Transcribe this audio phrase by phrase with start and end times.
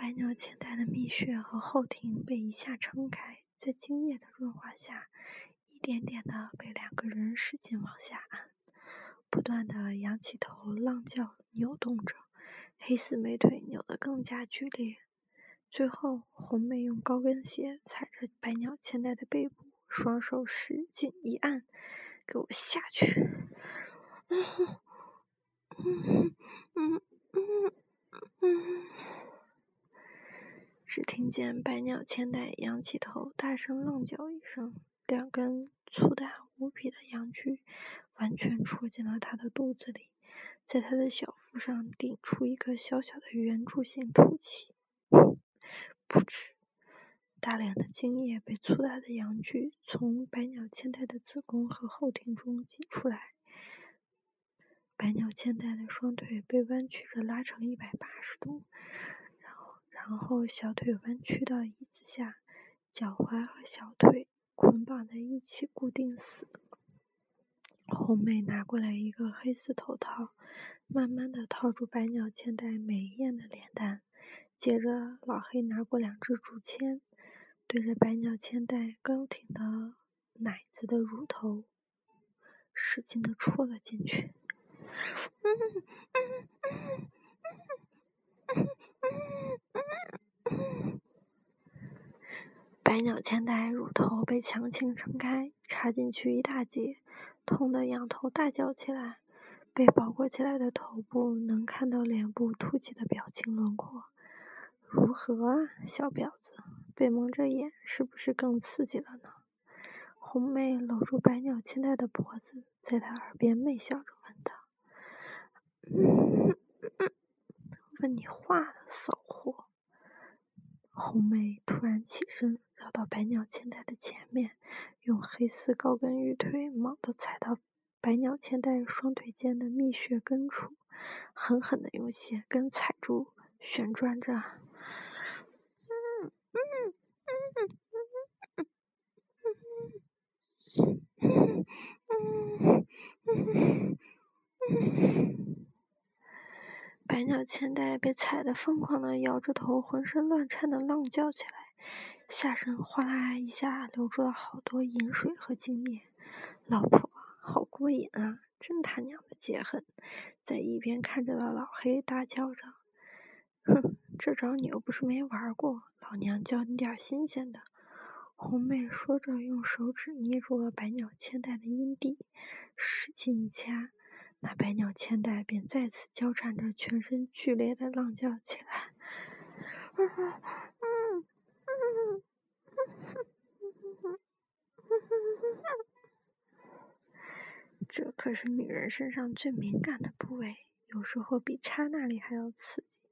[0.00, 5.10] 百鸟千代的蜜穴和后庭被一下撑开，在精液的润滑下，
[5.68, 8.48] 一点点的被两个人使劲往下按，
[9.28, 12.16] 不断的仰起头，浪叫扭动着，
[12.78, 14.96] 黑丝美腿扭得更加剧烈。
[15.70, 21.66] 最后，红妹用高跟鞋踩着百鸟千代的背部，双手使劲一按，
[22.26, 23.28] 给我下去！
[24.28, 24.42] 嗯
[25.76, 26.34] 嗯
[26.74, 27.02] 嗯
[28.40, 28.86] 嗯
[30.92, 34.74] 只听见百鸟千代仰起头，大声浪叫一声，
[35.06, 37.60] 两根粗大无比的阳具
[38.16, 40.08] 完全戳进了他的肚子里，
[40.66, 44.74] 在他的小腹上顶出一个小小的圆柱形凸起。
[45.10, 46.54] 噗嗤！
[47.38, 53.34] 大量的精液被粗大的阳具从百鸟千代的子宫和后庭中挤出来，
[54.96, 58.64] 百鸟千代的双腿被弯曲着拉成一百八十度，
[60.08, 62.38] 然后小腿弯曲到椅子下，
[62.90, 66.48] 脚踝和小腿捆绑在一起固定死。
[67.86, 70.32] 红妹拿过来一个黑丝头套，
[70.86, 74.00] 慢慢的套住百鸟千代美艳的脸蛋。
[74.56, 77.02] 接着，老黑拿过两支竹签，
[77.66, 79.94] 对着百鸟千代高挺的
[80.42, 81.64] 奶子的乳头，
[82.72, 84.32] 使劲的戳了进去。
[85.42, 85.50] 嗯
[92.82, 96.98] 百鸟千代乳头被强行撑开，插进去一大截，
[97.46, 99.18] 痛得仰头大叫起来。
[99.72, 104.06] 被包裹起来的头部能看到脸部凸起的表情轮廓。
[104.82, 106.52] 如何啊，小婊子？
[106.96, 109.30] 被蒙着眼，是不是更刺激了呢？
[110.18, 114.52] 红妹搂住百鸟千代的脖子，在她耳边媚笑着问道
[118.02, 119.16] ：“问你话了，骚！”
[121.10, 124.52] 红妹突然起身，绕到百鸟千代的前面，
[125.02, 127.58] 用黑丝高跟玉腿猛地踩到
[128.00, 130.76] 百鸟千代双腿间的蜜穴根处，
[131.32, 134.32] 狠狠地用鞋跟踩住，旋转着。
[134.32, 136.58] 嗯嗯
[137.26, 137.66] 嗯嗯
[138.54, 138.66] 嗯嗯
[141.26, 141.66] 嗯嗯
[142.06, 142.86] 嗯
[143.26, 143.46] 嗯
[143.90, 143.98] 嗯
[147.20, 151.74] 百鸟千代被踩得疯狂的摇着头，浑身乱颤的浪叫起来，
[152.30, 156.00] 下身哗啦一下流出了好多饮水和精液。
[156.64, 157.10] 老婆，
[157.42, 158.40] 好过瘾啊！
[158.58, 159.84] 真他娘的解恨！
[160.44, 162.64] 在一边看着的老黑大叫着
[163.64, 167.60] ：“哼，这招你又不是没玩过，老娘教你点新鲜的。”
[168.34, 172.16] 红妹说着，用手指捏住了百鸟千代的阴蒂，
[172.74, 173.90] 使劲一掐。
[174.40, 178.90] 那百鸟千代便再次交缠着，全身剧烈的浪叫起来。
[187.88, 193.06] 这可是女人身上最敏感的部位，有时候比插那里还要刺激。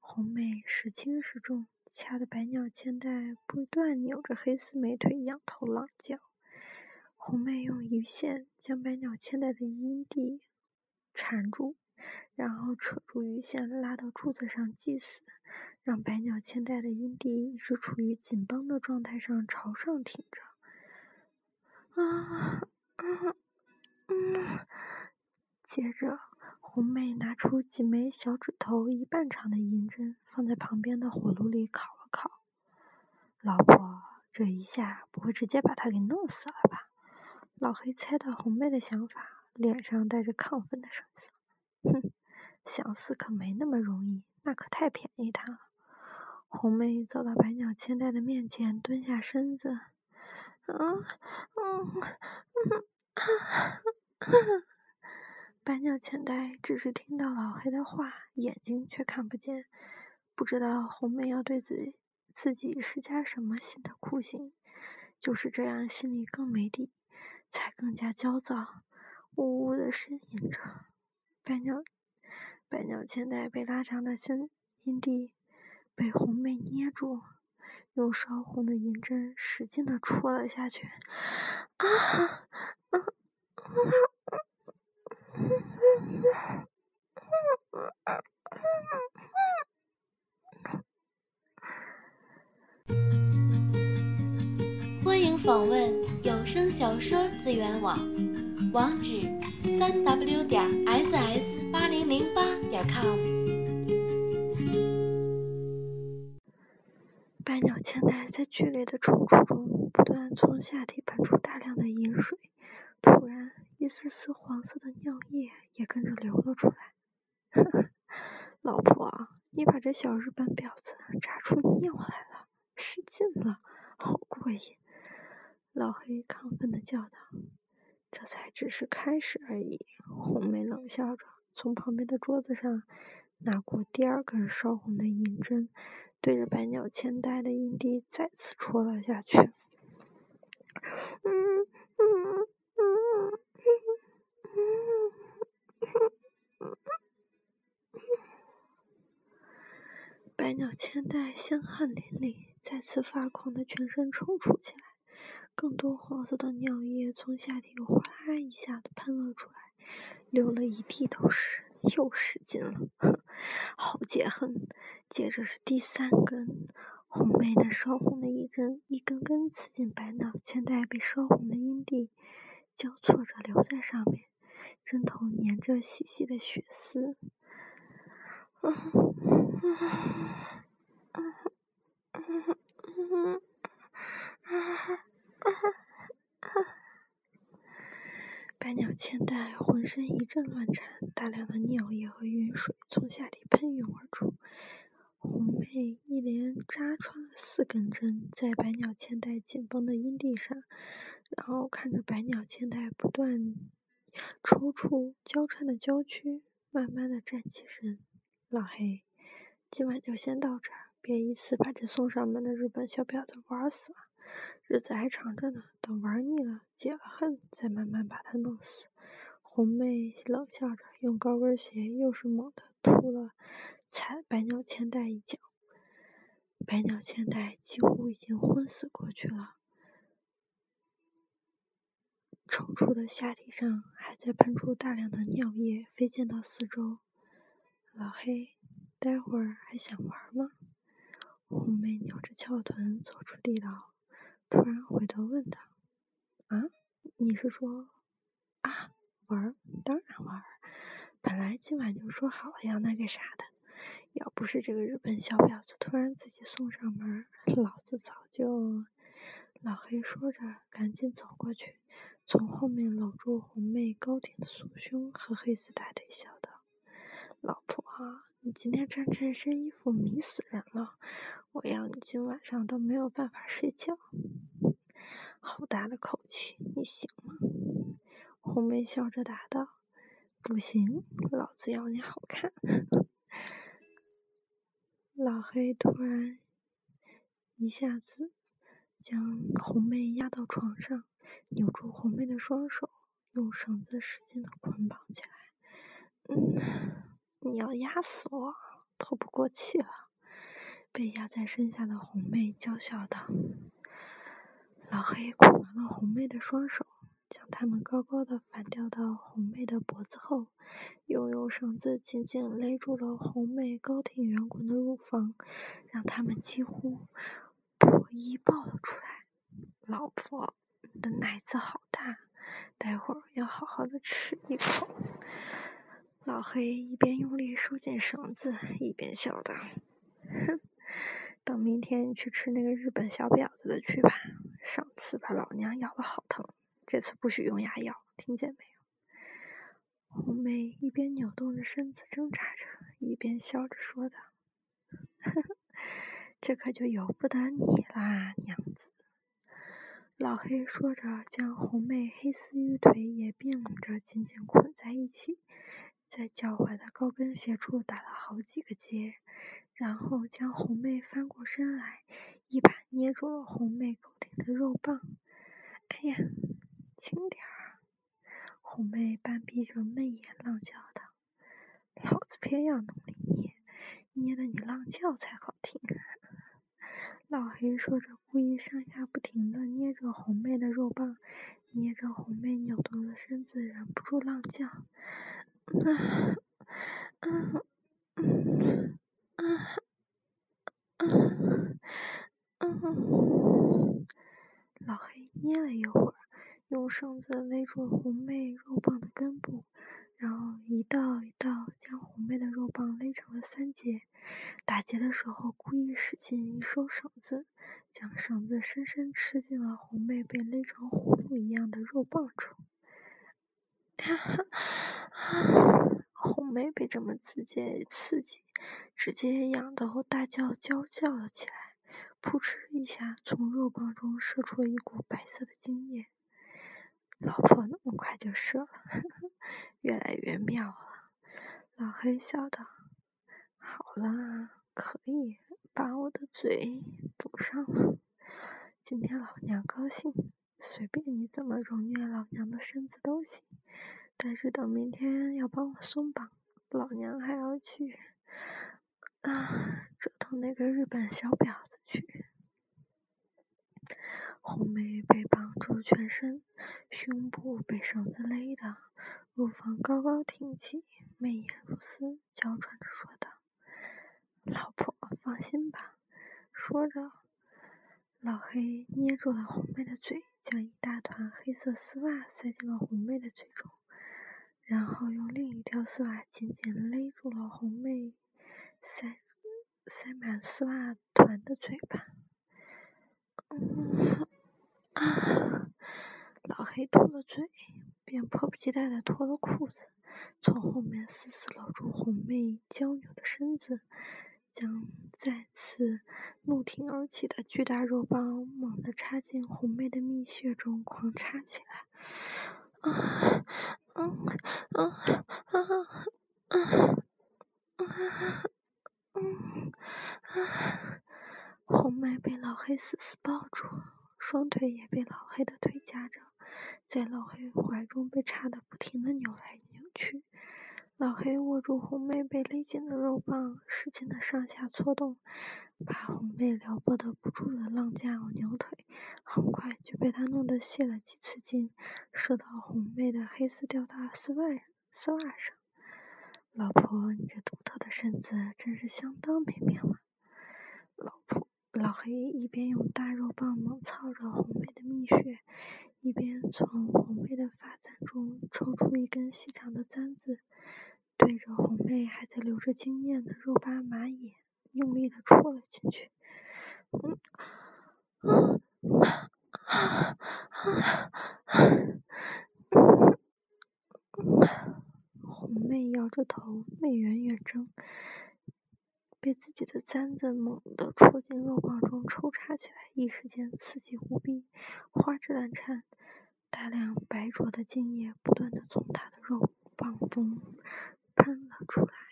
[0.00, 6.18] 红妹时轻时重，掐的百鸟千代不断扭着黑丝美腿，仰头浪叫。
[7.16, 10.40] 红妹用鱼线将百鸟千代的阴蒂
[11.16, 11.74] 缠住，
[12.34, 15.22] 然后扯住鱼线拉到柱子上系死，
[15.82, 20.42] 让百鸟千代的阴蒂一直处于紧绷的状态上朝上挺着。
[21.94, 23.06] 啊啊
[24.08, 24.66] 嗯！
[25.64, 26.20] 接着，
[26.60, 32.42] 红妹拿出几枚小指头一半长的银针，放在旁边的火炉里烤了烤。
[33.40, 36.90] 老婆，这一下不会直接把他给弄死了吧？
[37.54, 41.92] 老黑猜到红妹的想法，脸上带着亢奋的神色。
[41.92, 42.12] 哼，
[42.64, 45.58] 想死可没那么容易，那可太便宜他了。
[46.48, 49.70] 红妹走到百鸟千代的面前，蹲下身子。
[50.66, 51.04] 嗯
[51.54, 52.02] 嗯
[52.54, 52.84] 嗯
[54.20, 54.64] 嗯。
[55.62, 59.66] 百鸟千代只是听到老黑的话，眼睛却看不见，
[60.34, 61.96] 不知道红妹要对自己
[62.34, 64.52] 自己施加什么新的酷刑。
[65.20, 66.92] 就是这样，心里更没底。
[67.48, 68.82] 才更加焦躁，
[69.36, 70.58] 呜呜的呻吟着。
[71.42, 71.82] 百鸟，
[72.68, 74.50] 百鸟千代被拉长的心
[74.82, 75.30] 阴蒂
[75.94, 77.22] 被红妹捏住，
[77.94, 80.88] 用烧红的银针使劲的戳了下去。
[81.76, 82.48] 啊！
[95.04, 95.92] 欢迎访问
[96.24, 97.96] 有声小说资源网，
[98.72, 99.22] 网址：
[99.72, 103.16] 三 w 点 ss 八零零八点 com。
[107.44, 112.38] 百鸟千代在剧烈的抽搐中，不断从下体喷出大量的饮水。
[113.02, 116.76] 突然，一丝丝黄色的尿液也跟着流了出来。
[117.50, 117.90] 呵呵，
[118.62, 123.60] 老婆，你把这小日本婊子扎出尿来了，使劲了，
[123.98, 124.60] 好过瘾！
[125.72, 127.10] 老黑亢奋地叫道
[128.10, 131.24] ：“这才只是开始而已。”红梅冷笑着，
[131.54, 132.82] 从旁边的桌子上
[133.38, 135.68] 拿过第二根烧红的银针，
[136.20, 139.38] 对着百鸟千代的阴蒂再次戳了下去。
[141.22, 141.66] 嗯
[141.98, 143.38] 嗯嗯
[144.42, 144.60] 嗯
[150.34, 154.85] 百鸟千代香汗淋漓，再次发狂的全身抽搐起来。
[155.56, 159.54] 更多黄色的尿液从下体哗啦一下子喷了出来，
[160.28, 161.64] 流了一地都是，
[161.96, 162.90] 又使劲了，
[163.74, 164.68] 好解恨！
[165.08, 166.68] 接着是第三根，
[167.08, 172.10] 红梅的烧红的一针一根根刺进白脑千代被烧红的阴蒂，
[172.74, 174.24] 交错着留在上面，
[174.84, 177.16] 针头粘着细细的血丝。
[188.58, 194.34] 百鸟千代浑身一阵乱颤，大量的尿液和云水从下体喷涌而出。
[195.18, 200.62] 红妹一连扎穿了四根针在百鸟千代紧绷的阴蒂上，
[201.36, 203.54] 然后看着百鸟千代不断
[204.42, 207.98] 抽搐、交叉的娇躯，慢慢的站起身。
[208.48, 209.02] 老黑，
[209.70, 213.98] 今晚就先到这儿，别一次把这送上门的日本小婊子玩死了。
[214.66, 218.86] 日子还长着呢，等玩腻了、解了恨，再慢慢把他弄死。
[219.42, 223.32] 红妹冷笑着，用高跟鞋又是猛地突了
[223.90, 225.38] 踩百鸟千代一脚。
[226.66, 229.54] 百鸟千代几乎已经昏死过去了，
[232.48, 236.98] 抽搐的下体上还在喷出大量的尿液，飞溅到四周。
[237.92, 238.56] 老黑，
[238.98, 240.50] 待会儿还想玩吗？
[241.48, 243.95] 红妹扭着翘臀走出地牢。
[244.48, 245.68] 突然回头问他
[246.48, 246.62] ：“啊，
[247.16, 247.88] 你是说
[248.62, 248.90] 啊，
[249.26, 249.54] 玩？
[249.84, 250.42] 当然玩。
[251.20, 253.44] 本来今晚就说好了要那个啥的，
[254.12, 257.26] 要不是这个日本小婊子突然自己送上门，
[257.56, 258.84] 老子早就……”
[259.62, 260.38] 老黑说着，
[260.70, 261.76] 赶紧走过去，
[262.26, 266.50] 从后面搂住红妹高挺的酥胸和黑丝大腿，笑道
[267.96, 270.98] ：“啊，你今天穿这身衣服迷死人了。”
[271.52, 273.96] 我要你今晚上都没有办法睡觉，
[275.40, 277.38] 好大的口气，你行吗？
[278.40, 279.78] 红梅笑着答道
[280.44, 282.52] ：“不行，老子要你好看。”
[285.16, 286.38] 老黑突然
[287.54, 288.34] 一下子
[289.02, 291.04] 将红妹压到床上，
[291.48, 292.90] 扭住红妹的双手，
[293.32, 295.28] 用绳子使劲的捆绑起来。
[296.28, 297.05] 嗯，
[297.46, 298.54] 你要压死我，
[298.98, 299.86] 透不过气了。
[300.90, 303.28] 被压在身下的红妹娇笑道
[304.90, 306.84] ：“老黑捆完了红妹的双手，
[307.30, 310.48] 将他们高高的反吊到红妹的脖子后，
[311.06, 315.34] 又用绳子紧紧勒住了红妹高挺圆滚的乳房，
[315.92, 317.06] 让他们几乎
[317.78, 319.26] 破衣爆了出来。
[319.82, 320.54] 老婆，
[320.92, 322.18] 你的奶子好大，
[322.76, 324.88] 待会儿要好好的吃一口。”
[326.26, 329.54] 老黑一边用力收紧绳子，一边笑道
[330.26, 330.60] ：“哼。”
[331.44, 334.10] 等明天去吃那个日本小婊子的去吧。
[334.64, 336.44] 上次把老娘咬得好疼，
[336.84, 340.20] 这次不许用牙咬，听见没有？
[340.24, 342.62] 红梅一边扭动着身子挣扎着，
[342.98, 344.16] 一边笑着说道
[345.22, 345.56] ：“呵呵，
[346.40, 348.90] 这可就由不得你啦，娘子。”
[350.18, 355.38] 老黑说着，将红妹黑丝玉腿也并着紧紧捆在一起，
[356.16, 359.16] 在脚踝的高跟鞋处打了好几个结。
[359.74, 362.00] 然后将红妹翻过身来，
[362.48, 364.98] 一把捏住了红妹高挺的肉棒。
[365.88, 366.16] 哎呀，
[366.96, 367.76] 轻点儿！
[368.62, 371.02] 红妹半闭着媚眼，浪叫道
[372.02, 373.54] ：“老子偏要弄你捏，
[374.14, 375.78] 捏得你浪叫才好听。”
[377.28, 381.18] 老黑说着，故意上下不停地捏着红妹的肉棒，
[381.72, 384.66] 捏着红妹扭动的身子，忍不住浪叫：“，”，
[394.78, 396.14] 老黑捏了一会儿，
[396.68, 399.64] 用绳子勒住红妹肉棒的根部，
[400.16, 404.02] 然后一道一道将红妹的肉棒勒成了三节。
[404.64, 407.44] 打结的时候，故意使劲一收绳子，
[407.92, 412.56] 将绳子深深吃进了红妹被勒成葫芦一样的肉棒中。
[413.98, 414.14] 哈
[414.46, 414.46] 哈
[416.12, 418.40] 红梅被这么直接刺激，
[418.94, 421.52] 直接痒得大叫娇叫了起来，
[422.20, 426.06] 扑哧一下从肉棒中射出了一股白色的精液。
[427.18, 428.68] 老婆那么快就射了，
[429.80, 431.10] 越来越妙了。
[431.74, 432.66] 老黑笑道
[433.56, 435.38] ：“好了，可以
[435.72, 436.82] 把我的嘴
[437.16, 437.98] 堵上了。
[438.84, 440.12] 今天老娘高兴，
[440.58, 443.42] 随便你怎么揉虐老娘的身子都行。
[444.16, 446.30] 但是等明天要帮我松绑，
[446.70, 447.98] 老娘还要去
[449.20, 452.24] 啊折腾那个日本小婊子去。”
[454.40, 456.40] 红梅被绑住全身，
[456.90, 458.76] 胸部被绳子勒的，
[459.34, 460.84] 乳房高高挺起，
[461.18, 463.28] 媚眼如丝，娇喘着说道
[464.44, 465.96] ：“老婆，放心吧。”
[466.52, 467.12] 说着，
[468.20, 473.70] 老黑捏住了红妹的嘴，将一大团黑色丝袜塞进了红妹的嘴中，
[474.66, 478.12] 然后用另一条丝袜紧紧勒住了红妹
[478.82, 479.16] 塞
[479.86, 482.06] 塞满丝袜团的嘴巴。
[483.48, 484.26] 嗯。
[484.94, 485.70] 啊！
[486.42, 487.50] 老黑吐了嘴，
[488.04, 489.82] 便迫不及待地脱了裤子，
[490.40, 493.80] 从后面死死搂住红妹娇扭的身子，
[494.52, 496.00] 将再次
[496.42, 501.84] 怒挺而起的巨大肉棒猛地插进红妹的蜜穴中，狂插起来。
[502.90, 503.44] 啊！
[503.98, 504.26] 嗯
[504.72, 504.96] 嗯啊
[505.46, 505.60] 啊
[507.76, 507.82] 啊！
[510.22, 511.00] 啊！
[511.64, 513.66] 红麦被老黑死死抱住。
[514.18, 516.20] 双腿也被老黑的腿夹着，
[516.86, 520.24] 在老黑怀中被插得不停的扭来扭去。
[520.98, 525.18] 老黑握住红妹被勒紧的肉棒，使劲的上下搓动，
[525.84, 528.86] 把红妹撩拨得不住的浪架扭腿，
[529.22, 531.68] 很快就被他弄得泄了几次劲，
[532.14, 534.46] 射到红妹的黑丝吊带丝袜
[534.90, 535.54] 丝袜上。
[536.52, 540.00] 老婆，你这独特的身子真是相当美妙啊！
[540.96, 541.46] 老婆。
[541.72, 545.40] 老黑一边用大肉棒猛操着红妹的蜜穴，
[546.00, 550.38] 一边从红妹的发簪中抽出一根细长的簪子，
[551.26, 554.36] 对着红妹还在流着精液的肉巴马眼
[554.70, 556.12] 用力的戳了进去。
[565.20, 567.68] 红妹摇着头，媚圆圆睁。
[569.18, 574.46] 被自己的簪子猛地戳进肉棒中抽插起来，一时间刺激无比，
[574.92, 575.82] 花枝乱颤，
[576.50, 580.40] 大量白灼的精液不断的从他的肉棒中
[581.26, 582.05] 喷了出来。